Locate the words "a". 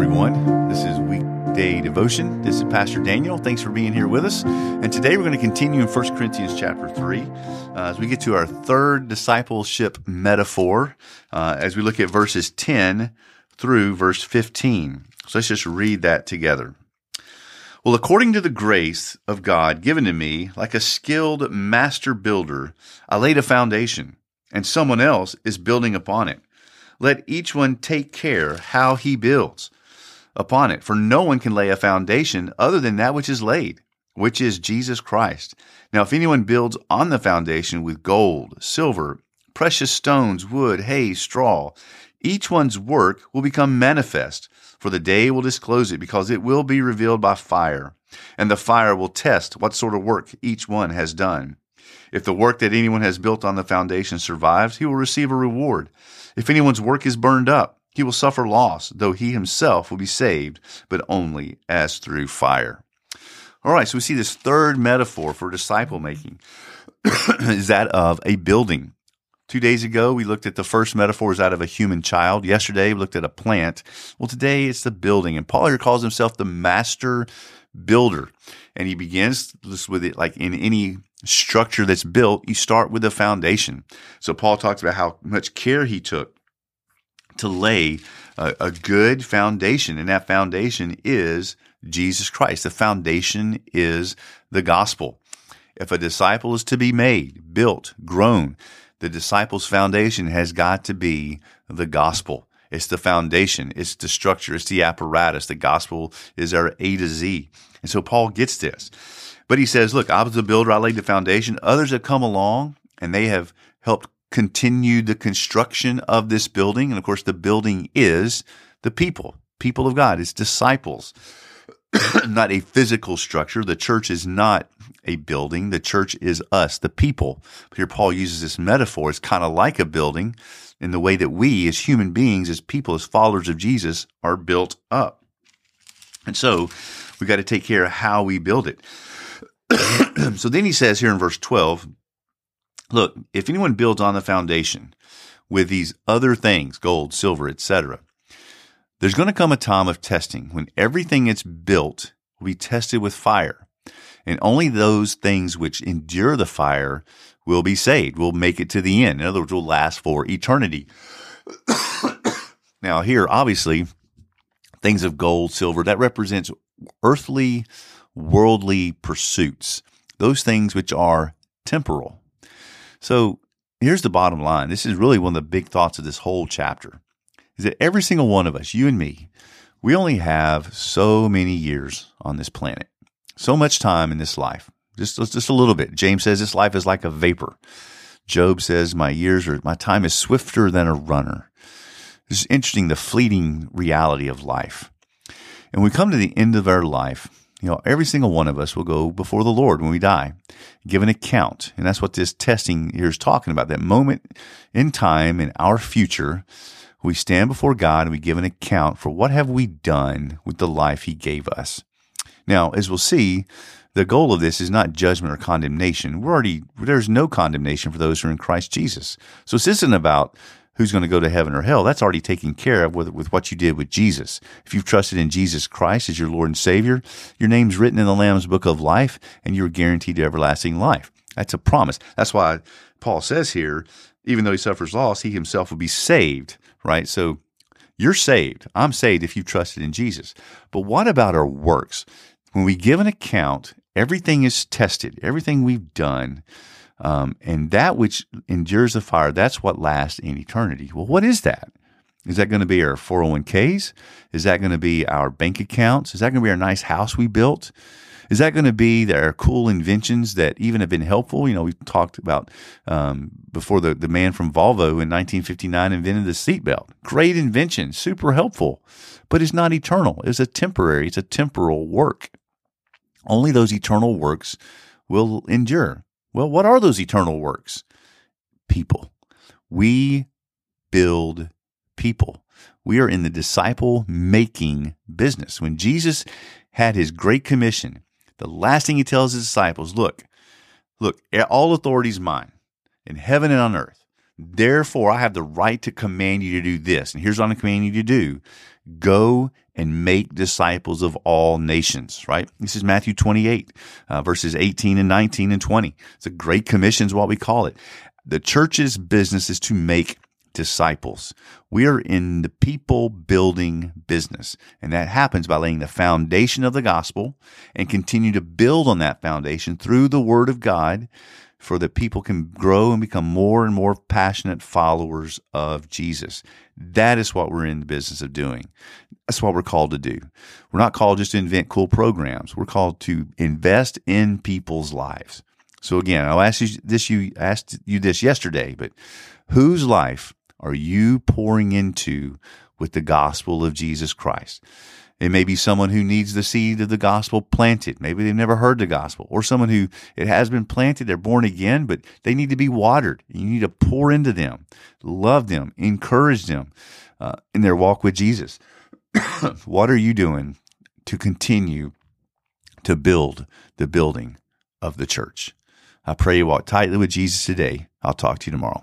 20.74-20.80, 23.36-23.42, 31.68-31.76, 55.30-55.36, 68.24-68.36, 71.60-71.66, 73.24-73.28, 88.36-88.54, 88.60-88.70, 95.92-95.98, 106.80-106.96, 122.52-122.60, 125.04-125.16, 129.78-129.84, 149.52-149.56, 185.48-185.54, 187.04-187.10, 190.86-190.94, 231.52-231.58, 270.40-270.46, 271.16-271.22, 306.26-306.30